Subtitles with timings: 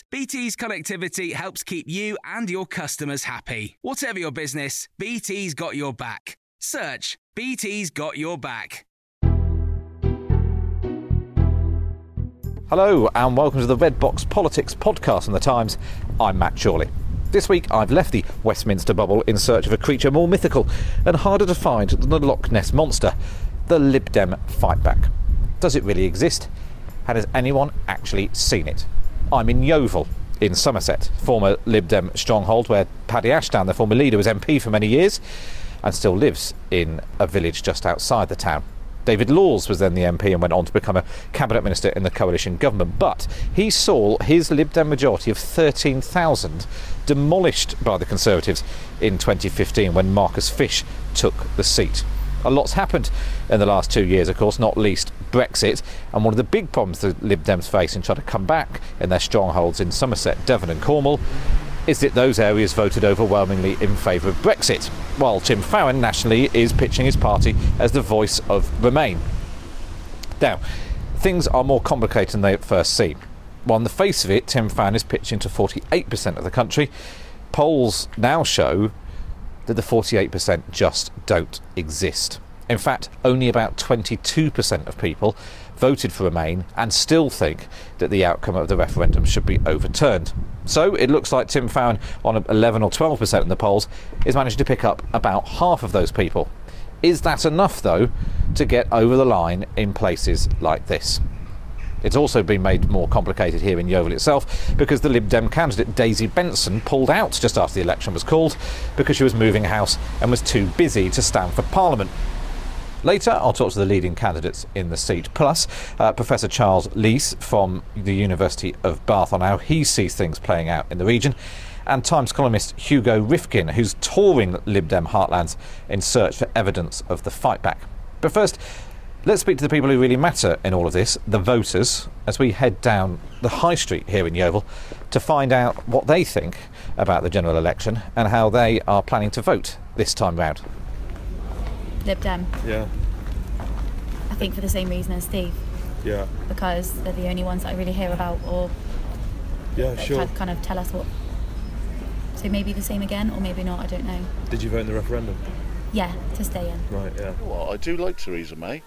[0.00, 3.76] BT's connectivity helps keep you and your customers happy.
[3.82, 6.38] Whatever your business, BT's got your back.
[6.60, 8.86] Search BT's got your back.
[12.68, 15.76] Hello, and welcome to the Red Box Politics podcast on the Times.
[16.18, 16.88] I'm Matt Chorley.
[17.30, 20.66] This week, I've left the Westminster bubble in search of a creature more mythical
[21.04, 23.14] and harder to find than the Loch Ness monster
[23.68, 25.10] the Lib Dem fightback.
[25.60, 26.48] Does it really exist?
[27.06, 28.86] And has anyone actually seen it?
[29.30, 30.08] I'm in Yeovil,
[30.40, 34.70] in Somerset, former Lib Dem stronghold where Paddy Ashdown, the former leader, was MP for
[34.70, 35.20] many years
[35.82, 38.64] and still lives in a village just outside the town.
[39.04, 42.04] David Laws was then the MP and went on to become a cabinet minister in
[42.04, 42.98] the coalition government.
[42.98, 46.66] But he saw his Lib Dem majority of 13,000
[47.04, 48.62] demolished by the Conservatives
[49.00, 52.04] in 2015 when Marcus Fysh took the seat.
[52.44, 53.10] A lot's happened
[53.48, 55.82] in the last two years, of course, not least Brexit.
[56.12, 58.80] And one of the big problems the Lib Dems face in trying to come back
[59.00, 61.20] in their strongholds in Somerset, Devon, and Cornwall
[61.86, 64.86] is that those areas voted overwhelmingly in favour of Brexit,
[65.18, 69.18] while Tim Farron nationally is pitching his party as the voice of Remain.
[70.40, 70.60] Now,
[71.16, 73.18] things are more complicated than they at first seem.
[73.66, 76.90] Well, on the face of it, Tim Farron is pitching to 48% of the country.
[77.50, 78.90] Polls now show
[79.66, 82.40] that the 48% just don't exist.
[82.68, 85.36] In fact, only about 22% of people
[85.76, 87.66] voted for Remain and still think
[87.98, 90.32] that the outcome of the referendum should be overturned.
[90.64, 93.88] So it looks like Tim Farron, on 11 or 12% in the polls,
[94.24, 96.48] is managing to pick up about half of those people.
[97.02, 98.10] Is that enough, though,
[98.54, 101.20] to get over the line in places like this?
[102.02, 105.94] It's also been made more complicated here in Yeovil itself because the Lib Dem candidate
[105.94, 108.56] Daisy Benson pulled out just after the election was called
[108.96, 112.10] because she was moving house and was too busy to stand for Parliament.
[113.04, 115.66] Later, I'll talk to the leading candidates in the seat, plus
[115.98, 120.68] uh, Professor Charles Lees from the University of Bath on how he sees things playing
[120.68, 121.34] out in the region,
[121.84, 125.56] and Times columnist Hugo Rifkin, who's touring Lib Dem heartlands
[125.88, 127.80] in search for evidence of the fight back.
[128.20, 128.60] But first,
[129.24, 132.38] let's speak to the people who really matter in all of this, the voters, as
[132.38, 134.64] we head down the high street here in Yeovil
[135.10, 136.56] to find out what they think
[136.96, 140.60] about the general election and how they are planning to vote this time round.
[142.04, 142.46] Lib Dem.
[142.66, 142.88] Yeah,
[144.30, 145.54] I think for the same reason as Steve,
[146.04, 148.70] yeah, because they're the only ones that I really hear about or
[149.76, 150.26] yeah, that sure.
[150.34, 151.06] kind of tell us what.
[152.34, 153.78] So maybe the same again, or maybe not.
[153.78, 154.18] I don't know.
[154.50, 155.36] Did you vote in the referendum?
[155.92, 156.80] Yeah, to stay in.
[156.90, 157.34] Right, yeah.
[157.42, 158.82] Well, I do like Theresa May.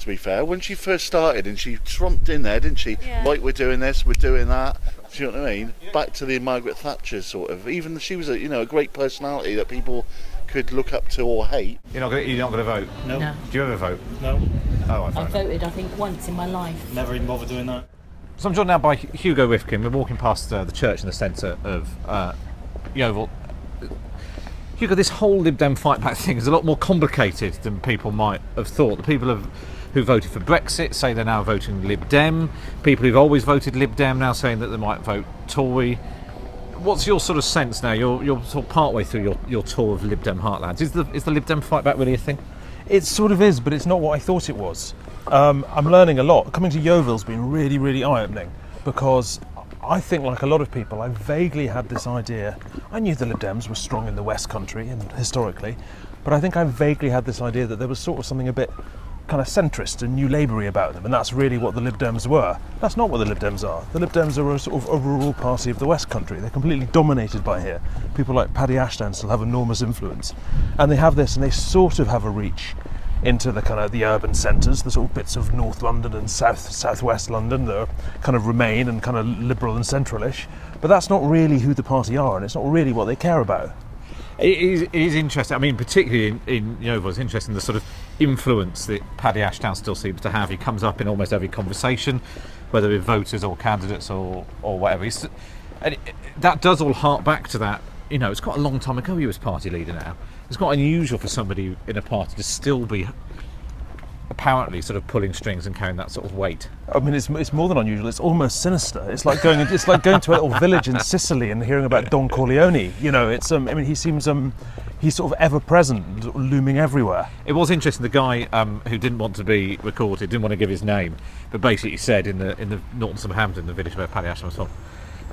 [0.00, 2.96] To be fair, when she first started and she trumped in there, didn't she?
[3.04, 3.22] Yeah.
[3.24, 4.78] Like we're doing this, we're doing that.
[5.12, 5.74] Do you know what I mean?
[5.92, 7.68] Back to the Margaret Thatcher sort of.
[7.68, 10.06] Even she was a you know a great personality that people
[10.46, 11.78] could look up to or hate.
[11.92, 12.88] You're not going to, you're not going to vote?
[13.06, 13.34] No, No.
[13.50, 14.00] Do you ever vote?
[14.22, 14.40] no,
[14.88, 15.28] Oh, I I vote.
[15.30, 16.92] voted, I think, once in my life.
[16.94, 17.84] never even bothered doing that.
[18.38, 19.82] So I'm joined now by Hugo Rifkin.
[19.84, 22.32] We're walking past uh, the church in the centre of uh,
[22.94, 23.28] Yeovil.
[24.76, 28.10] Hugo, this whole Lib Dem fight back thing is a lot more complicated than people
[28.12, 28.96] might have thought.
[28.96, 29.46] The people have,
[29.92, 32.50] who voted for Brexit say they're now voting Lib Dem.
[32.82, 35.96] People who've always voted Lib Dem now saying that they might vote Tory.
[36.76, 37.92] What's your sort of sense now?
[37.92, 40.80] You're, you're sort of partway through your, your tour of Lib Dem heartlands.
[40.80, 42.38] Is the, is the Lib Dem fight back really a thing?
[42.88, 44.94] It sort of is, but it's not what I thought it was.
[45.26, 46.52] Um, I'm learning a lot.
[46.52, 48.50] Coming to Yeovil's been really, really eye opening
[48.84, 49.40] because
[49.82, 52.58] I think, like a lot of people, I vaguely had this idea.
[52.90, 55.76] I knew the Lib Dems were strong in the West Country and historically,
[56.24, 58.52] but I think I vaguely had this idea that there was sort of something a
[58.52, 58.70] bit
[59.30, 62.26] kind of centrist and new laboury about them, and that's really what the Lib Dems
[62.26, 62.58] were.
[62.80, 63.86] That's not what the Lib Dems are.
[63.92, 66.40] The Lib Dems are a sort of a rural party of the West Country.
[66.40, 67.80] They're completely dominated by here.
[68.16, 70.34] People like Paddy Ashdown still have enormous influence,
[70.80, 72.74] and they have this, and they sort of have a reach
[73.22, 76.28] into the kind of the urban centres, the sort of bits of North London and
[76.28, 77.88] South Southwest London that
[78.22, 80.46] kind of remain and kind of liberal and centralish.
[80.80, 83.40] But that's not really who the party are, and it's not really what they care
[83.40, 83.70] about.
[84.40, 85.54] It is, it is interesting.
[85.54, 87.84] I mean, particularly in, in Yeovil, it's interesting the sort of
[88.18, 90.48] influence that Paddy Ashdown still seems to have.
[90.48, 92.22] He comes up in almost every conversation,
[92.70, 95.04] whether with voters or candidates or, or whatever.
[95.04, 95.26] He's,
[95.82, 96.00] and it,
[96.38, 97.82] that does all hark back to that.
[98.08, 100.16] You know, it's quite a long time ago he was party leader now.
[100.48, 103.06] It's quite unusual for somebody in a party to still be
[104.30, 106.68] apparently sort of pulling strings and carrying that sort of weight.
[106.92, 108.06] I mean, it's, it's more than unusual.
[108.06, 109.04] It's almost sinister.
[109.10, 112.10] It's like going it's like going to a little village in Sicily and hearing about
[112.10, 112.92] Don Corleone.
[113.00, 114.54] You know, it's um, I mean, he seems um,
[115.00, 117.28] he's sort of ever present, looming everywhere.
[117.44, 118.02] It was interesting.
[118.02, 121.16] The guy um, who didn't want to be recorded, didn't want to give his name,
[121.50, 124.48] but basically said in the in the Norton St Hampton, the village where Paddy Ashdown
[124.48, 124.68] was from,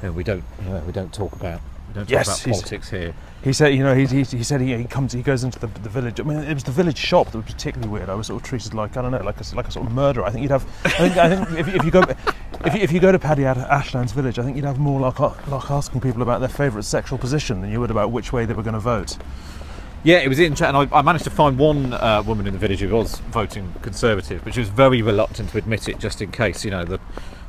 [0.01, 2.53] "You know, we don't you know, we don't talk about we don't talk Yes, about
[2.53, 3.13] politics here.
[3.43, 5.67] He said, you know, he, he, he said he, he comes, he goes into the,
[5.67, 6.19] the village.
[6.19, 8.09] I mean, it was the village shop that was particularly weird.
[8.09, 9.93] I was sort of treated like I don't know, like a, like a sort of
[9.93, 10.25] murderer.
[10.25, 12.01] I think you'd have, I think, I think if, if you go,
[12.65, 14.99] if you, if you go to Paddy Ad- Ashland's village, I think you'd have more
[14.99, 18.45] like like asking people about their favourite sexual position than you would about which way
[18.45, 19.17] they were going to vote.
[20.03, 20.75] Yeah, it was interesting.
[20.75, 24.43] I, I managed to find one uh, woman in the village who was voting Conservative,
[24.43, 26.99] but she was very reluctant to admit it, just in case you know the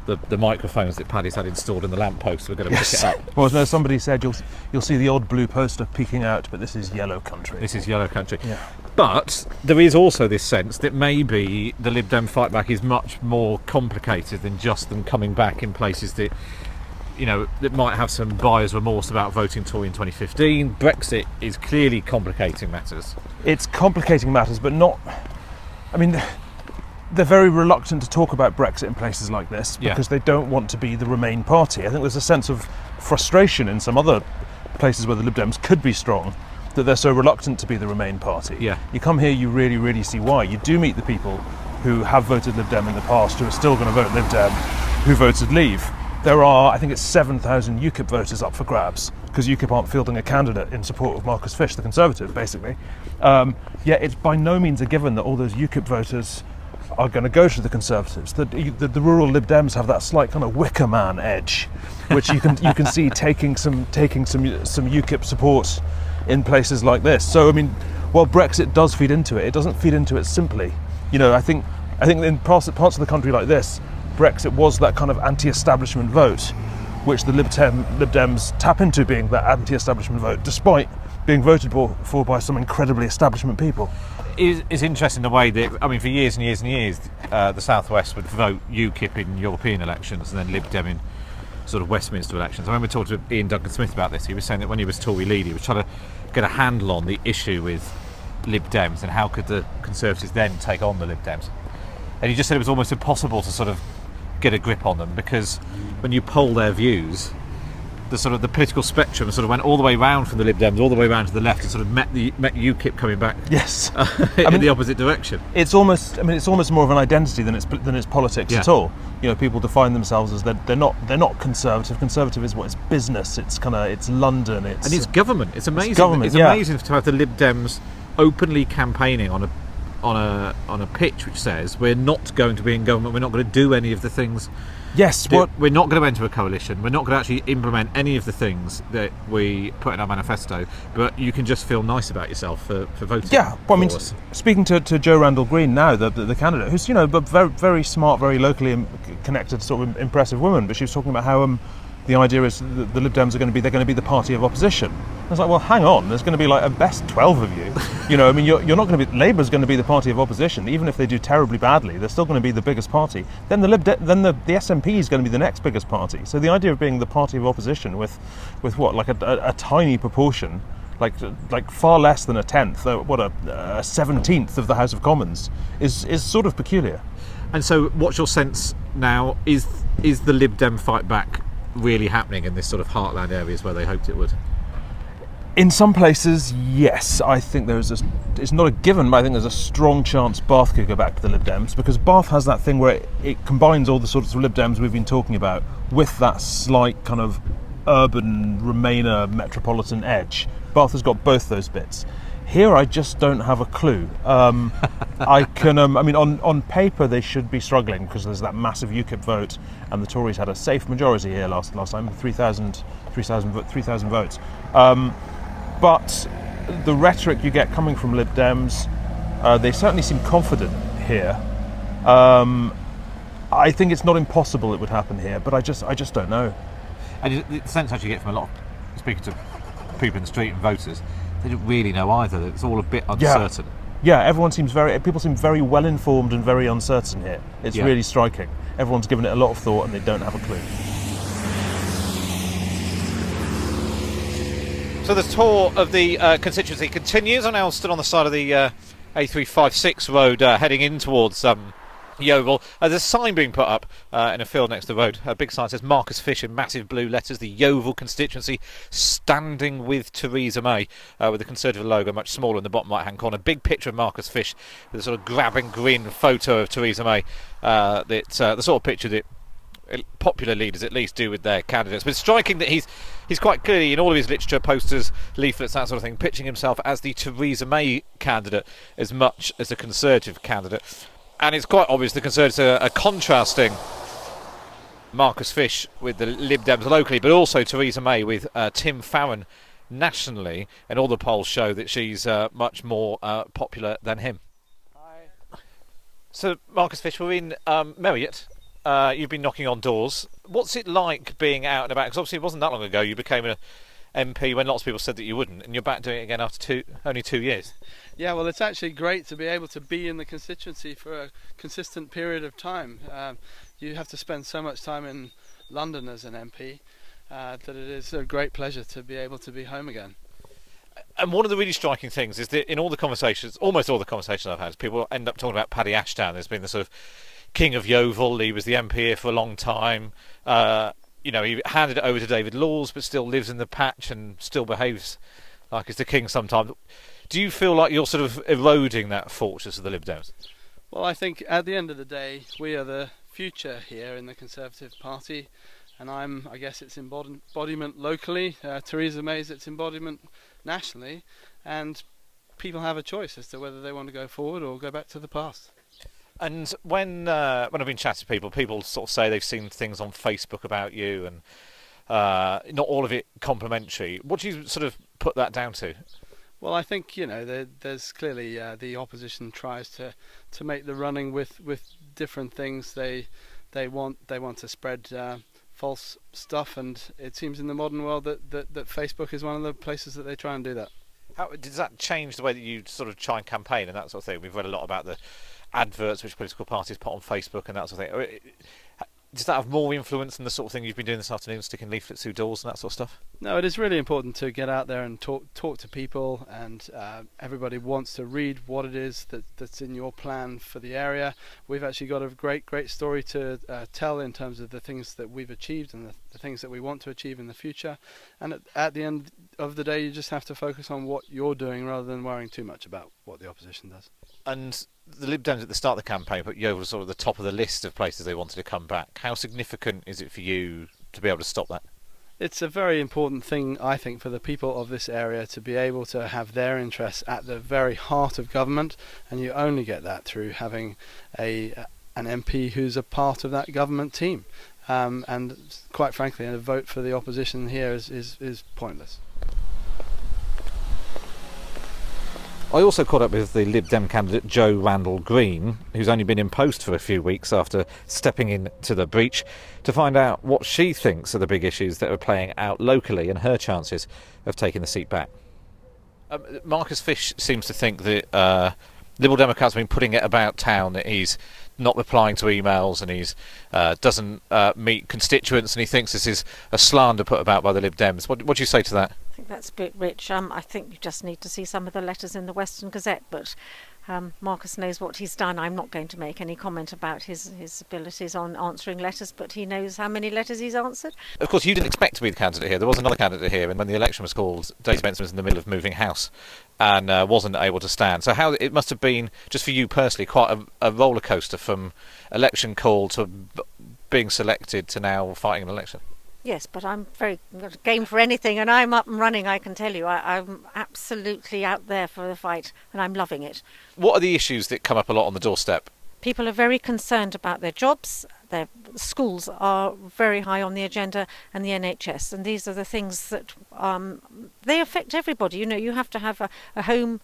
[0.09, 3.05] the, the microphones that Paddy's had installed in the lampposts were going to pick it
[3.05, 3.37] up.
[3.37, 4.35] Well, no, somebody said you'll
[4.73, 7.61] you'll see the odd blue poster peeking out, but this is yellow country.
[7.61, 8.39] This is yellow country.
[8.43, 8.59] Yeah.
[8.97, 13.21] But there is also this sense that maybe the Lib Dem fight back is much
[13.21, 16.33] more complicated than just them coming back in places that,
[17.19, 20.77] you know, that might have some buyer's remorse about voting Tory in 2015.
[20.77, 23.15] Brexit is clearly complicating matters.
[23.45, 24.99] it's complicating matters, but not.
[25.93, 26.21] I mean,
[27.13, 29.91] they're very reluctant to talk about Brexit in places like this Yeah.
[29.91, 31.83] because they don't want to be the Remain party.
[31.87, 32.69] I think there's a sense of
[32.99, 34.23] frustration in some other
[34.79, 36.35] places where the Lib Dems could be strong
[36.75, 38.57] that they're so reluctant to be the Remain party.
[38.61, 38.79] Yeah.
[38.93, 40.43] You come here, you really, really see why.
[40.45, 41.39] You do meet the people
[41.83, 44.29] who have voted Lib Dem in the past, who are still going to vote Lib
[44.31, 44.51] Dem,
[45.05, 45.85] who voted Leave.
[46.25, 50.17] There are, I think it's 7,000 UKIP voters up for grabs because UKIP aren't fielding
[50.17, 52.77] a candidate in support of Marcus Fysh, the Conservative, basically.
[53.21, 53.55] Um,
[53.85, 56.43] yet it's by no means a given that all those UKIP voters
[56.99, 58.33] are going to go to the Conservatives.
[58.33, 61.69] The, the, the rural Lib Dems have that slight kind of Wicker Man edge,
[62.11, 65.81] which you can you can see taking some taking some some UKIP support
[66.27, 67.31] in places like this.
[67.31, 67.69] So I mean,
[68.13, 70.73] while Brexit does feed into it, it doesn't feed into it simply.
[71.13, 71.65] You know, I think
[72.01, 73.81] I think in parts parts of the country like this,
[74.17, 76.43] Brexit was that kind of anti-establishment vote,
[77.05, 80.89] which the Lib, Dem, Lib Dems tap into being that anti-establishment vote, despite
[81.27, 83.89] being voted for, for by some incredibly establishment people.
[84.39, 87.01] Is is interesting the way that I mean, for years and years and years,
[87.33, 91.01] uh, the Southwest would vote UKIP in European elections and then Lib Dem in
[91.67, 92.69] sort of Westminster elections.
[92.69, 94.27] I remember talking to Iain Duncan Smith about this.
[94.27, 95.89] He was saying that when he was Tory leader, he was trying to
[96.33, 97.93] get a handle on the issue with
[98.47, 101.51] Lib Dems and how could the Conservatives then take on the Lib Dems.
[102.23, 103.81] And he just said it was almost impossible to sort of
[104.41, 105.57] get a grip on them because
[106.01, 107.33] when you poll their views,
[108.11, 110.45] the sort of the political spectrum sort of went all the way round from the
[110.45, 112.55] Lib Dems all the way round to the left and sort of met the met
[112.55, 113.91] UKIP coming back Yes.
[114.39, 115.41] in mean- the opposite direction.
[115.55, 118.53] it's almost I mean it's almost more of an identity than it's than it's politics
[118.53, 118.61] Yeah.
[118.61, 118.91] at all.
[119.23, 121.99] You know, people define themselves as they're, they're not they're not conservative.
[121.99, 123.37] Conservative is what it's business.
[123.39, 124.65] It's kind of it's London.
[124.67, 125.57] It's And it's government.
[125.57, 125.91] It's amazing.
[125.93, 126.53] It's, government, yeah.
[126.53, 127.81] amazing to have the Lib Dems
[128.17, 129.51] openly campaigning on a
[130.03, 133.13] on a on a pitch which says we're not going to be in government.
[133.13, 134.49] We're not going to do any of the things.
[134.95, 135.27] Yes.
[135.27, 136.83] that- What We're not going to enter a coalition.
[136.83, 140.07] We're not going to actually implement any of the things that we put in our
[140.07, 140.67] manifesto.
[140.95, 143.31] But you can just feel nice about yourself for, for voting.
[143.33, 144.15] Yeah, well, I mean, us.
[144.33, 147.29] speaking to, to Jo Roundell Greene now, the, the, the candidate, who's you know, but
[147.29, 148.85] very very smart, very locally
[149.25, 150.67] connected, sort of impressive woman.
[150.67, 151.61] But she was talking about how um,
[152.09, 153.93] the idea is that the Lib Dems are going to be they're going to be
[153.93, 154.91] the party of opposition.
[155.27, 157.57] I was like, well, hang on, there's going to be like a best twelve of
[157.57, 157.73] you.
[158.09, 159.85] You know, I mean, you're, you're not going to be Labour's going to be the
[159.85, 161.99] party of opposition, even if they do terribly badly.
[161.99, 163.27] They're still going to be the biggest party.
[163.51, 165.87] Then the Lib De- then the, the SNP is going to be the next biggest
[165.87, 166.21] party.
[166.25, 168.19] So the idea of being the party of opposition with
[168.63, 170.63] with what like a, a, a tiny proportion
[171.01, 171.13] like
[171.51, 173.31] like far less than a tenth, uh, what a,
[173.79, 177.03] a seventeenth of the House of Commons is is sort of peculiar.
[177.53, 179.37] And so, what's your sense now?
[179.45, 179.67] Is
[180.03, 181.43] is the Lib Dem fight back
[181.79, 184.33] really happening in this sort of heartland areas where they hoped it would?
[185.57, 187.97] In some places, yes, I think there is a.
[188.39, 191.17] It's not a given, but I think there's a strong chance Bath could go back
[191.17, 194.07] to the Lib Dems because Bath has that thing where it, it combines all the
[194.07, 197.41] sorts of Lib Dems we've been talking about with that slight kind of
[197.89, 200.47] urban Remainer metropolitan edge.
[200.75, 202.05] Bath has got both those bits.
[202.49, 204.09] Here, I just don't have a clue.
[204.25, 204.73] Um,
[205.21, 205.77] I can.
[205.77, 209.19] Um, I mean, on, on paper, they should be struggling because there's that massive UKIP
[209.19, 209.59] vote,
[209.91, 214.09] and the Tories had a safe majority here last last time, 3,000 3,000 vo- 3,000
[214.09, 214.39] votes.
[214.73, 215.15] Um,
[215.81, 216.27] but
[216.87, 218.89] the rhetoric you get coming from Lib Dems
[219.43, 221.39] Uh, they certainly seem confident here.
[222.07, 222.73] Um,
[223.53, 226.31] I think it's not impossible it would happen here, but I just I just don't
[226.31, 226.55] know.
[227.23, 229.35] And the sense actually get from a lot of speaking to
[229.99, 231.03] people in the street and voters,
[231.43, 232.43] they don't really know either.
[232.49, 233.35] It's all a bit Yeah.
[233.43, 233.67] uncertain.
[234.03, 237.41] Yeah, everyone seems very people seem very well informed and very uncertain here.
[237.65, 237.85] It's Yeah.
[237.85, 238.49] really striking.
[238.79, 240.59] Everyone's given it a lot of thought and they don't have a clue.
[245.05, 247.47] So the tour of the uh, constituency continues.
[247.47, 248.71] I'm now stood on the side of the uh,
[249.17, 251.73] A356 road uh, heading in towards um,
[252.19, 252.63] Yeovil.
[252.81, 255.19] Uh, there's a sign being put up uh, in a field next to the road.
[255.25, 257.39] A big sign says Marcus Fysh in massive blue letters.
[257.39, 258.61] The Yeovil constituency
[258.91, 260.89] standing with Theresa May
[261.21, 263.39] uh, with the Conservative logo much smaller in the bottom right hand corner.
[263.39, 264.55] Big picture of Marcus Fysh
[264.93, 267.25] with a sort of grabbing green photo of Theresa May.
[267.63, 269.25] Uh, that, uh, the sort of picture that
[270.19, 272.05] popular leaders at least do with their candidates.
[272.05, 272.87] But it's striking that he's
[273.29, 276.47] he's quite clearly in all of his literature, posters, leaflets, that sort of thing, pitching
[276.47, 280.83] himself as the Theresa May candidate as much as the Conservative candidate.
[281.41, 283.73] And it's quite obvious the Conservatives are, are contrasting
[285.13, 289.47] Marcus Fysh with the Lib Dems locally, but also Theresa May with uh, Tim Farron
[289.89, 294.41] nationally, and all the polls show that she's uh, much more uh, popular than him.
[294.97, 295.61] Hi.
[296.33, 297.95] So, Marcus Fysh, we're in um.
[298.85, 300.27] Uh, you've been knocking on doors.
[300.45, 302.07] What's it like being out and about?
[302.07, 303.57] Because obviously it wasn't that long ago you became an
[304.19, 306.41] MP when lots of people said that you wouldn't, and you're back doing it again
[306.41, 307.73] after two, only two years.
[308.17, 311.31] Yeah, well, it's actually great to be able to be in the constituency for a
[311.57, 312.99] consistent period of time.
[313.11, 313.39] Um,
[313.79, 315.31] you have to spend so much time in
[315.71, 316.81] London as an MP
[317.31, 320.17] uh, that it is a great pleasure to be able to be home again.
[321.17, 323.99] And one of the really striking things is that in all the conversations, almost all
[323.99, 326.35] the conversations I've had, people end up talking about Paddy Ashdown.
[326.35, 326.91] There's been the sort of
[327.55, 328.39] king of Yeovil.
[328.39, 330.13] He was the MP here for a long time.
[330.45, 333.67] Uh, you know, he handed it over to David Laws, but still lives in the
[333.67, 335.19] patch and still behaves
[335.71, 336.73] like he's the king sometimes.
[337.29, 340.33] Do you feel like you're sort of eroding that fortress of the Lib Dems?
[340.91, 344.27] Well, I think at the end of the day, we are the future here in
[344.27, 345.49] the Conservative Party,
[345.99, 348.57] and I'm, I guess, its embod- embodiment locally.
[348.65, 350.21] Uh, Theresa May's its embodiment
[350.65, 351.25] nationally,
[351.65, 352.03] and
[352.57, 355.09] people have a choice as to whether they want to go forward or go back
[355.09, 355.71] to the past.
[356.41, 359.69] And when uh, when I've been chatting to people, people sort of say they've seen
[359.69, 361.43] things on Facebook about you, and
[362.09, 364.21] uh, not all of it complimentary.
[364.23, 365.95] What do you sort of put that down to?
[366.61, 370.15] Well, I think you know there, there's clearly uh, the opposition tries to,
[370.53, 372.95] to make the running with, with different things.
[372.95, 373.27] They
[373.73, 375.39] they want they want to spread uh,
[375.73, 379.55] false stuff, and it seems in the modern world that, that, that Facebook is one
[379.55, 380.89] of the places that they try and do that.
[381.37, 384.11] How does that change the way that you sort of try and campaign and that
[384.11, 384.41] sort of thing?
[384.41, 385.17] We've read a lot about the
[385.73, 388.41] adverts which political parties put on Facebook and that sort of thing.
[389.35, 391.61] Does that have more influence than the sort of thing you've been doing this afternoon,
[391.61, 393.21] sticking leaflets through doors and that sort of stuff?
[393.43, 396.89] No, it is really important to get out there and talk talk to people, and
[396.97, 400.97] uh, everybody wants to read what it is that, that's in your plan for the
[400.97, 401.35] area.
[401.67, 405.15] We've actually got a great great story to uh, tell in terms of the things
[405.17, 407.99] that we've achieved and the, the things that we want to achieve in the future.
[408.41, 411.25] And at, at the end of the day, you just have to focus on what
[411.29, 414.09] you're doing rather than worrying too much about what the opposition does.
[414.49, 417.15] And the Lib Dems at the start of the campaign put Yeovil sort of the
[417.15, 419.19] top of the list of places they wanted to come back.
[419.19, 421.83] How significant is it for you to be able to stop that?
[422.41, 425.75] It's a very important thing, I think, for the people of this area to be
[425.77, 428.97] able to have their interests at the very heart of government,
[429.31, 430.97] and you only get that through having
[431.39, 431.75] a
[432.17, 434.47] an MP who's a part of that government team.
[434.89, 435.57] Um, and
[435.93, 439.19] quite frankly, a vote for the opposition here is, is, is pointless.
[442.71, 446.39] I also caught up with the Lib Dem candidate Jo Roundell Greene, who's only been
[446.39, 449.43] in post for a few weeks after stepping into the breach,
[449.85, 453.31] to find out what she thinks are the big issues that are playing out locally
[453.31, 454.07] and her chances
[454.45, 455.31] of taking the seat back.
[456.31, 458.73] Um, Marcus Fysh seems to think that uh,
[459.19, 461.39] Liberal Democrats have been putting it about town that he's
[461.79, 463.35] not replying to emails and he's
[463.73, 467.73] uh, doesn't uh, meet constituents and he thinks this is a slander put about by
[467.73, 468.29] the Lib Dems.
[468.29, 469.13] What, what do you say to that?
[469.39, 470.33] Think that's a bit rich.
[470.33, 472.91] Um, I think you just need to see some of the letters in the Western
[472.91, 473.55] Gazette, but
[474.09, 475.61] um, Marcus knows what he's done.
[475.61, 479.53] I'm not going to make any comment about his, his abilities on answering letters, but
[479.53, 481.15] he knows how many letters he's answered.
[481.39, 482.81] Of course, you didn't expect to be the candidate here.
[482.81, 485.37] There was another candidate here, and when the election was called, Daisy Benson was in
[485.37, 486.33] the middle of moving house
[486.81, 488.25] and uh, wasn't able to stand.
[488.25, 491.59] So, how it must have been, just for you personally, quite a, a roller coaster
[491.59, 491.93] from
[492.33, 493.31] election call to
[494.11, 496.01] being selected to now fighting an election.
[496.45, 497.41] Yes, but I'm very
[497.83, 499.47] game for anything, and I'm up and running.
[499.47, 503.43] I can tell you, I, I'm absolutely out there for the fight, and I'm loving
[503.43, 503.63] it.
[503.97, 505.91] What are the issues that come up a lot on the doorstep?
[506.21, 508.25] People are very concerned about their jobs.
[508.51, 512.33] Their schools are very high on the agenda, and the NHS.
[512.33, 515.59] And these are the things that um, they affect everybody.
[515.59, 517.21] You know, you have to have a, a home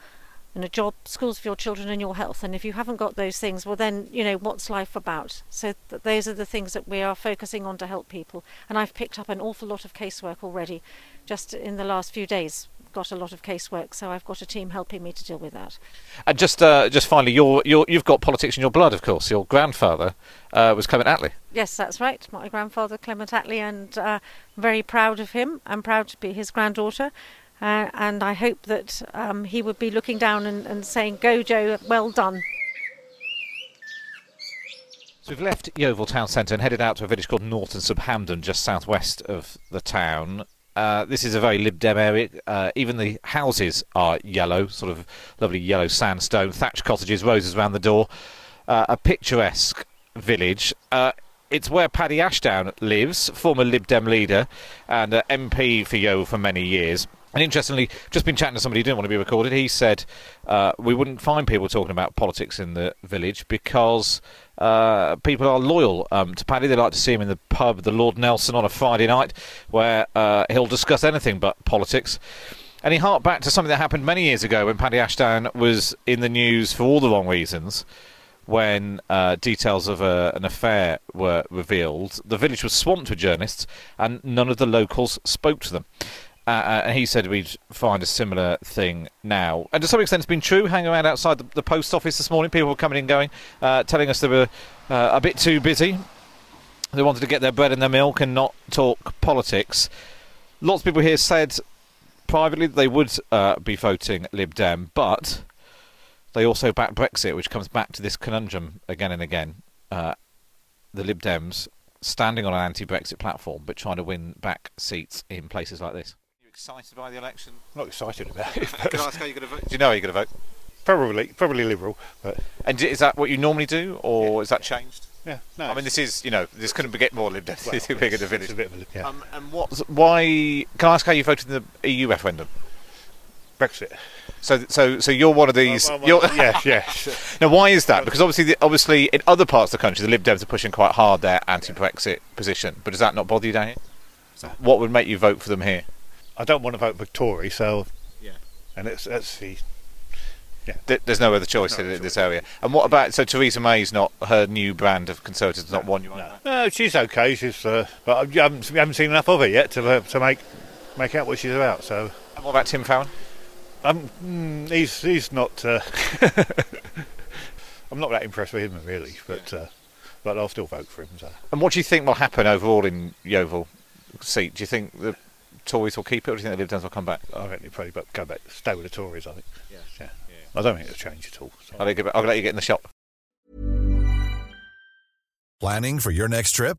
[0.55, 2.45] and a job, schools for your children, and your health.
[2.45, 5.43] And if you haven't got those things, well, then you know what's life about.
[5.51, 8.45] So th- those are the things that we are focusing on to help people.
[8.69, 10.83] And I've picked up an awful lot of casework already,
[11.27, 12.69] just in the last few days.
[12.93, 15.53] Got a lot of casework, so I've got a team helping me to deal with
[15.55, 15.81] that.
[16.29, 19.33] And just, uh, just finally, you're, you're, you've got politics in your blood, of course.
[19.33, 20.15] Your grandfather
[20.53, 21.33] uh, was Clement Attlee.
[21.53, 22.25] Yes, that's right.
[22.31, 24.21] My grandfather, Clement Attlee, and uh,
[24.57, 25.61] I'm very proud of him.
[25.67, 27.11] I'm proud to be his granddaughter.
[27.61, 31.43] Uh, and I hope that um, he would be looking down and, and saying, Go,
[31.43, 32.43] Jo, well done.
[35.23, 38.01] So we've left Yeovil town centre and headed out to a village called Norton sub
[38.01, 40.45] Hamdon, just southwest of the town.
[40.77, 42.29] Uh, this is a very Lib Dem area.
[42.47, 45.07] Uh, even the houses are yellow, sort of
[45.41, 48.09] lovely yellow sandstone, thatched cottages, roses around the door.
[48.67, 50.75] Uh, a picturesque village.
[51.55, 54.49] It's where Paddy Ashdown lives, former Lib Dem leader
[54.89, 57.07] and uh, MP for Yeovil for many years.
[57.33, 59.53] And interestingly, just been chatting to somebody who didn't want to be recorded.
[59.53, 60.05] He said
[60.49, 64.21] uh, we wouldn't find people talking about politics in the village because
[64.59, 66.67] uh, people are loyal um, to Paddy.
[66.67, 69.33] They like to see him in the pub, the Lord Nelson, on a Friday night,
[69.71, 72.19] where uh, he'll discuss anything but politics.
[72.83, 75.95] And he harked back to something that happened many years ago when Paddy Ashdown was
[76.05, 77.85] in the news for all the wrong reasons.
[78.47, 83.67] When uh, details of a, an affair were revealed, the village was swamped with journalists,
[83.99, 85.85] and none of the locals spoke to them.
[86.47, 89.67] Uh, and he said we'd find a similar thing now.
[89.73, 90.67] And to some extent, it's been true.
[90.67, 93.31] Hanging around outside the, the post office this morning, people were coming and going,
[93.63, 94.49] uh, telling us they were
[94.91, 95.97] uh, a bit too busy.
[96.93, 99.89] They wanted to get their bread and their milk and not talk politics.
[100.61, 101.59] Lots of people here said
[102.27, 105.43] privately that they would uh, be voting Lib Dem, but
[106.35, 109.63] they also backed Brexit, which comes back to this conundrum again and again.
[109.91, 110.15] Uh,
[110.93, 111.69] the Lib Dems
[112.03, 116.15] standing on an anti-Brexit platform, but trying to win back seats in places like this
[116.43, 117.55] You're excited by the election?
[117.75, 118.69] Not excited about it.
[118.69, 119.69] Can I ask how you're going to vote?
[119.69, 120.29] Do you know how you're going to vote?
[120.85, 121.97] Probably, probably Liberal.
[122.23, 124.41] But and is that what you normally do, or yeah.
[124.41, 125.07] is that changed?
[125.25, 125.71] Yeah, no.
[125.71, 127.71] I mean, this is you know this couldn't get more Lib Dems.
[127.71, 128.51] Well, too big in the village.
[128.51, 129.09] It's a bit of a, yeah.
[129.09, 129.71] Um, and what?
[129.89, 130.67] Why?
[130.77, 132.49] Can I ask how you voted in the EU referendum?
[133.59, 133.93] Brexit.
[134.45, 135.89] So, so, so you're one of these.
[135.89, 137.39] Well, well, well, yes, yes.
[137.41, 138.05] now, why is that?
[138.05, 140.71] Because obviously, the, obviously, in other parts of the country, the Lib Dems are pushing
[140.71, 142.77] quite hard their anti-Brexit position.
[142.85, 143.77] But does that not bother you down here?
[144.35, 145.85] So what would make you vote for them here?
[146.37, 147.87] I don't want to vote for Tory, so
[148.21, 148.33] yeah,
[148.77, 149.57] and it's that's the
[150.67, 150.99] yeah.
[151.07, 152.01] there's no other choice no in choice.
[152.01, 152.43] this area.
[152.61, 155.73] And what about so Theresa May's not her new brand of Conservatives?
[155.73, 156.33] Not one you no.
[156.45, 157.35] no, she's okay.
[157.35, 160.21] She's uh, but I haven't, we haven't seen enough of her yet to uh, to
[160.21, 160.41] make
[160.99, 161.83] make out what she's about.
[161.83, 162.11] So.
[162.37, 163.09] And what about Tim Farron?
[163.85, 165.63] Um, mm, he's he's not.
[165.63, 165.81] Uh,
[167.93, 169.67] I'm not that impressed with him really, but uh,
[170.23, 171.11] but I'll still vote for him.
[171.19, 171.29] So.
[171.53, 173.69] And what do you think will happen overall in Yeovil
[174.21, 174.55] seat?
[174.55, 175.15] Do you think the
[175.67, 177.21] Tories will keep it, or do you think the Lib Dems will come back?
[177.37, 179.27] I think they'll probably go back, stay with the Tories.
[179.27, 179.45] I think.
[179.71, 179.79] Yeah.
[180.01, 180.09] yeah.
[180.29, 180.35] yeah.
[180.59, 181.53] I don't think it'll change at all.
[181.63, 181.77] So.
[181.79, 182.89] I'll, let you, I'll let you get in the shop.
[185.61, 186.79] Planning for your next trip?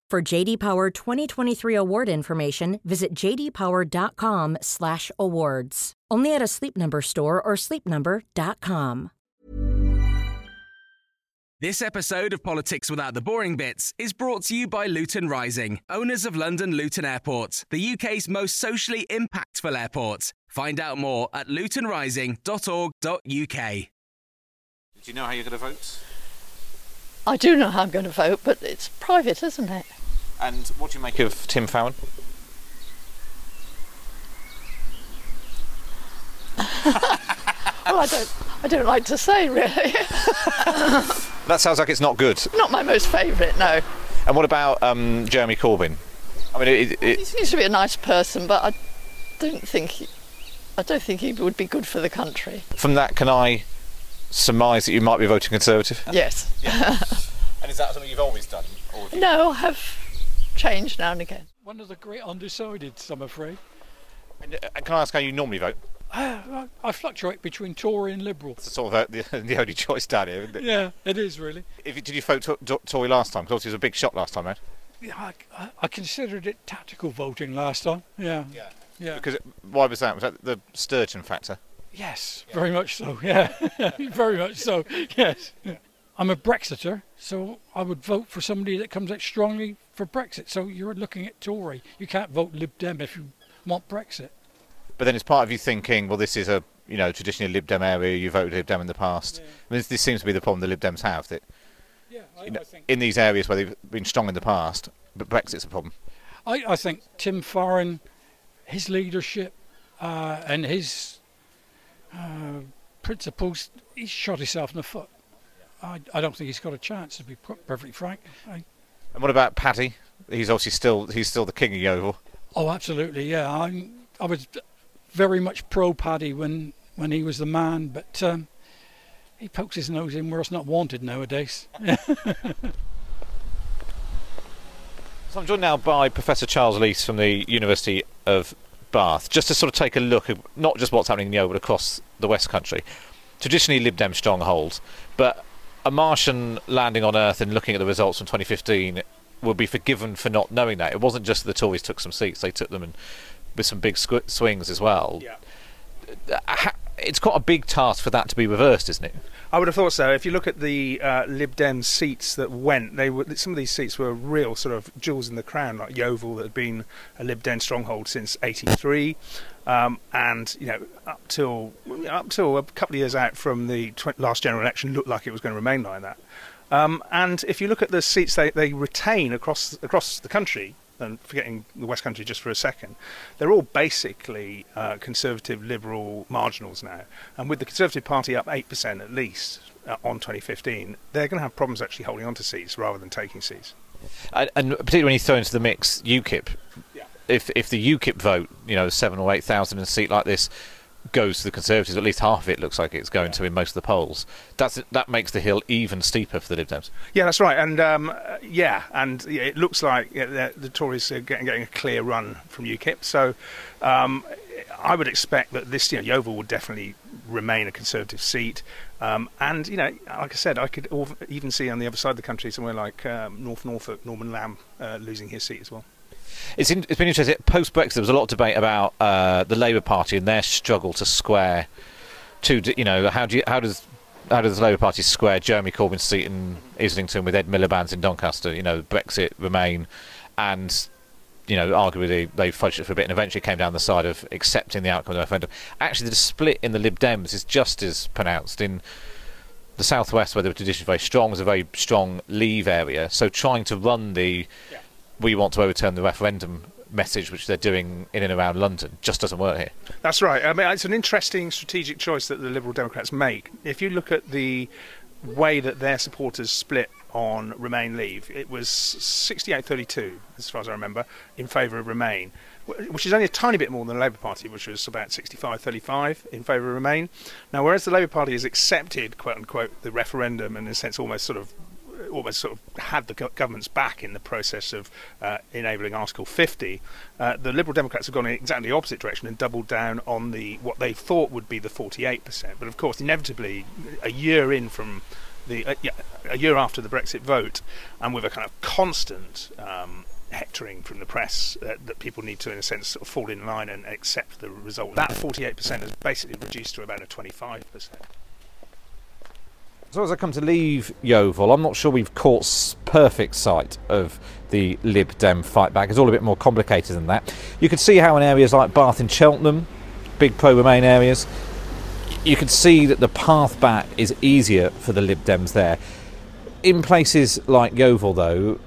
[0.11, 5.93] For JD Power 2023 award information, visit jdpower.com/awards.
[6.11, 9.11] Only at a Sleep Number store or sleepnumber.com.
[11.61, 15.79] This episode of Politics Without the Boring Bits is brought to you by Luton Rising,
[15.89, 20.33] owners of London Luton Airport, the UK's most socially impactful airport.
[20.49, 23.23] Find out more at lutonrising.org.uk.
[23.23, 23.87] Do
[25.05, 25.99] you know how you're going to vote?
[27.25, 29.85] I do know how I'm going to vote, but it's private, isn't it?
[30.41, 31.93] And what do you make of Tim Farron?
[36.57, 39.67] well, I don't, I don't like to say really.
[41.47, 42.43] that sounds like it's not good.
[42.55, 43.81] Not my most favourite, no.
[44.25, 45.95] And what about um, Jeremy Corbyn?
[46.55, 48.73] I mean, it, it, he seems to be a nice person, but I
[49.39, 50.07] don't think he,
[50.77, 52.63] I don't think he would be good for the country.
[52.75, 53.63] From that, can I
[54.31, 56.03] surmise that you might be voting Conservative?
[56.11, 56.51] Yes.
[57.61, 58.63] And is that something you've always done?
[58.91, 59.77] Or no, I have
[60.61, 61.47] changed now and again.
[61.63, 63.57] One of the great undecideds, I'm afraid.
[64.41, 65.75] And, uh, can I ask how you normally vote?
[66.13, 68.53] I, I fluctuate between Tory and Liberal.
[68.53, 70.63] It's sort of uh, the, the only choice down here, isn't it?
[70.63, 71.63] Yeah, it is really.
[71.83, 73.43] If, did you vote to, to, Tory last time?
[73.43, 74.59] Because obviously it was a big shot last time, right?
[75.01, 78.03] Yeah, I, I, I considered it tactical voting last time.
[78.17, 78.45] Yeah.
[78.53, 78.69] Yeah.
[78.99, 79.15] Yeah.
[79.15, 80.13] Because it, why was that?
[80.13, 81.57] Was that the Sturgeon factor?
[81.91, 83.17] Yes, very much so.
[83.21, 83.51] Yeah,
[84.11, 84.85] very much so.
[85.17, 85.51] Yes.
[86.21, 90.49] I'm a Brexiter, so I would vote for somebody that comes out strongly for Brexit.
[90.49, 91.81] So you're looking at Tory.
[91.97, 93.29] You can't vote Lib Dem if you
[93.65, 94.29] want Brexit.
[94.99, 97.65] But then it's part of you thinking, well, this is a you know traditionally Lib
[97.65, 98.15] Dem area.
[98.15, 99.39] You voted Lib Dem in the past.
[99.41, 101.41] I mean, this, this seems to be the problem the Lib Dems have that
[102.11, 102.85] Yeah, I, you know, I think.
[102.87, 105.91] in these areas where they've been strong in the past, but Brexit's a problem.
[106.45, 107.99] I, I think Tim Farron,
[108.65, 109.53] his leadership,
[109.99, 111.17] uh, and his
[112.13, 112.59] uh,
[113.01, 115.09] principles, he shot himself in the foot.
[115.83, 118.21] I, I don't think he's got a chance, to be perfectly frank.
[118.47, 118.63] I,
[119.13, 119.95] And what about Paddy?
[120.29, 122.17] He's obviously still he's still the king of Yeovil.
[122.55, 123.51] oh, absolutely, yeah.
[123.51, 124.47] I'm, I was
[125.11, 128.47] very much pro Paddy when, when he was the man, but um,
[129.37, 131.67] he pokes his nose in where it's not wanted nowadays.
[135.31, 138.53] So I'm joined now by Professor Charles Lees from the University of
[138.91, 141.53] Bath, just to sort of take a look at not just what's happening in Yeovil,
[141.53, 142.81] but across the West Country.
[143.39, 144.81] Traditionally Lib Dem strongholds,
[145.15, 145.45] but
[145.85, 149.01] a Martian landing on Earth and looking at the results from 2015
[149.41, 150.93] will be forgiven for not knowing that.
[150.93, 152.93] It wasn't just the Tories took some seats; they took them and
[153.55, 155.19] with some big squ- swings as well.
[155.23, 155.35] Yeah.
[156.97, 159.15] It's quite a big task for that to be reversed, isn't it?
[159.51, 160.11] I would have thought so.
[160.11, 163.57] If you look at the uh, Lib Dem seats that went, they were some of
[163.57, 166.85] these seats were real sort of jewels in the crown, like Yeovil, that had been
[167.19, 169.17] a Lib Dem stronghold since '83,
[169.67, 171.73] um, and you know up till
[172.09, 175.27] up till a couple of years out from the tw- last general election, looked like
[175.27, 176.17] it was going to remain like that.
[176.71, 180.75] Um, and if you look at the seats they, they retain across across the country,
[181.01, 182.95] and forgetting the West Country just for a second,
[183.37, 187.01] they're all basically uh, Conservative Liberal marginals now.
[187.37, 191.43] And with the Conservative Party up 8% at least uh, on 2015, they're going to
[191.43, 193.73] have problems actually holding on to seats rather than taking seats.
[194.33, 196.49] and, and particularly when you throw into the mix UKIP.
[197.27, 200.25] If if the UKIP vote, you know, seven or eight thousand in a seat like
[200.25, 200.49] this,
[201.11, 203.53] goes to the Conservatives, at least half of it looks like it's going to in
[203.53, 204.25] most of the polls.
[204.57, 206.89] That's that makes the hill even steeper for the Lib Dems.
[207.13, 207.57] Yeah, that's right.
[207.57, 211.45] And um, uh, yeah, and yeah, it looks like yeah, the, the Tories are getting,
[211.45, 213.03] getting a clear run from UKIP.
[213.03, 213.35] So
[213.81, 214.23] um,
[214.79, 216.95] I would expect that this, you know, Yeovil would definitely
[217.27, 218.63] remain a Conservative seat.
[218.99, 220.87] Um, and you know, like I said, I could
[221.27, 224.31] even see on the other side of the country somewhere like um, North Norfolk, Norman
[224.31, 225.83] Lamb uh, losing his seat as well.
[226.57, 227.35] It's in, it's been interesting.
[227.45, 230.41] Post Brexit, there was a lot of debate about uh, the Labour Party and their
[230.41, 231.67] struggle to square.
[232.43, 233.83] To you know, how do you, how does
[234.29, 238.01] how does the Labour Party square Jeremy Corbyn's seat in Islington with Ed Miliband's in
[238.01, 238.53] Doncaster?
[238.53, 239.87] You know, Brexit, Remain,
[240.37, 240.87] and
[241.47, 244.05] you know, arguably they, fudged it for a bit and eventually came down the side
[244.05, 245.49] of accepting the outcome of the referendum.
[245.81, 248.81] Actually, the split in the Lib Dems is just as pronounced in
[249.77, 253.09] the southwest, where the tradition is very strong, is a very strong Leave area.
[253.09, 254.47] So trying to run the
[255.21, 259.21] we want to overturn the referendum message, which they're doing in and around London, just
[259.21, 259.71] doesn't work here.
[260.01, 260.43] That's right.
[260.43, 263.49] I mean, it's an interesting strategic choice that the Liberal Democrats make.
[263.63, 264.67] If you look at the
[265.23, 270.71] way that their supporters split on Remain Leave, it was 68-32, as far as I
[270.71, 271.05] remember,
[271.37, 272.31] in favour of Remain,
[272.65, 276.25] which is only a tiny bit more than the Labour Party, which was about 65-35
[276.27, 277.09] in favour of Remain.
[277.53, 280.99] Now, whereas the Labour Party has accepted, quote unquote, the referendum and in a sense
[280.99, 281.53] almost sort of
[282.09, 284.89] almost sort of had the government's back in the process of
[285.21, 286.81] uh, enabling Article 50.
[287.19, 290.31] Uh, the Liberal Democrats have gone in exactly the opposite direction and doubled down on
[290.31, 292.53] the what they thought would be the 48%.
[292.59, 293.65] But of course, inevitably,
[294.03, 295.01] a year in from
[295.47, 295.75] the uh,
[296.29, 297.61] a year after the Brexit vote,
[297.99, 302.39] and with a kind of constant um, hectoring from the press uh, that people need
[302.39, 304.95] to, in a sense, sort of fall in line and accept the result.
[304.95, 307.89] That 48% has basically reduced to about a 25%.
[309.91, 314.21] So as I come to leave Yeovil, I'm not sure we've caught perfect sight of
[314.49, 315.89] the Lib Dem fight back.
[315.89, 317.35] It's all a bit more complicated than that.
[317.59, 319.67] You can see how in areas like Bath and Cheltenham,
[320.17, 321.27] big pro-Remain areas,
[322.23, 325.77] you can see that the path back is easier for the Lib Dems there.
[326.63, 328.61] In places like Yeovil, though,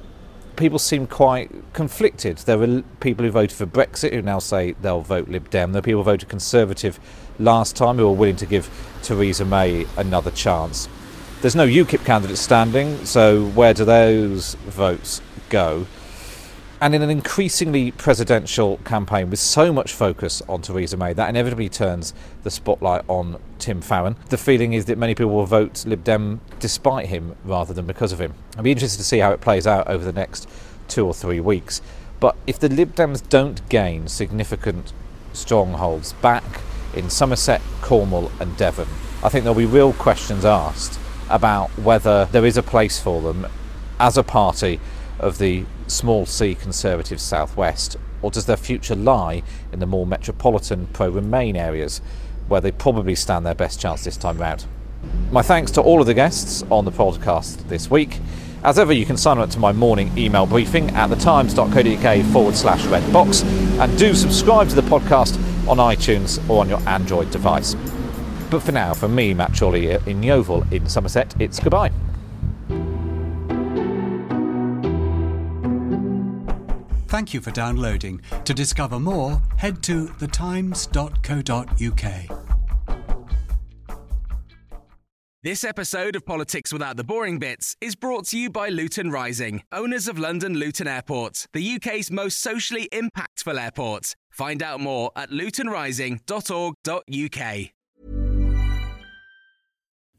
[0.56, 2.36] people seem quite conflicted.
[2.36, 5.72] There are people who voted for Brexit who now say they'll vote Lib Dem.
[5.72, 7.00] There are people who voted Conservative
[7.38, 8.68] last time who are willing to give
[9.02, 10.86] Theresa May another chance.
[11.44, 15.86] There's no UKIP candidate standing, so where do those votes go?
[16.80, 21.68] And in an increasingly presidential campaign with so much focus on Theresa May, that inevitably
[21.68, 24.16] turns the spotlight on Tim Farron.
[24.30, 28.10] The feeling is that many people will vote Lib Dem despite him rather than because
[28.10, 28.32] of him.
[28.56, 30.48] I'll be interested to see how it plays out over the next
[30.88, 31.82] two or three weeks.
[32.20, 34.94] But if the Lib Dems don't gain significant
[35.34, 36.62] strongholds back
[36.94, 38.88] in Somerset, Cornwall, and Devon,
[39.22, 43.46] I think there'll be real questions asked about whether there is a place for them
[43.98, 44.80] as a party
[45.18, 50.86] of the small c Conservative southwest, or does their future lie in the more metropolitan
[50.92, 52.00] pro Remain areas,
[52.48, 54.66] where they probably stand their best chance this time round?
[55.30, 58.20] My thanks to all of the guests on the podcast this week.
[58.62, 62.80] As ever, you can sign up to my morning email briefing at thetimes.co.uk forward slash
[62.84, 63.44] redbox
[63.78, 65.36] and do subscribe to the podcast
[65.68, 67.76] on iTunes or on your Android device.
[68.54, 71.90] But for now, from me, Matt Chorley uh, in Yeovil in Somerset, it's goodbye.
[77.08, 78.20] Thank you for downloading.
[78.44, 82.04] To discover more, head to thetimes.co.uk.
[85.42, 89.64] This episode of Politics Without the Boring Bits is brought to you by Luton Rising,
[89.72, 94.14] owners of London Luton Airport, the UK's most socially impactful airport.
[94.30, 97.73] Find out more at lutonrising.org.uk.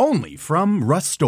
[0.00, 1.20] Only from Rust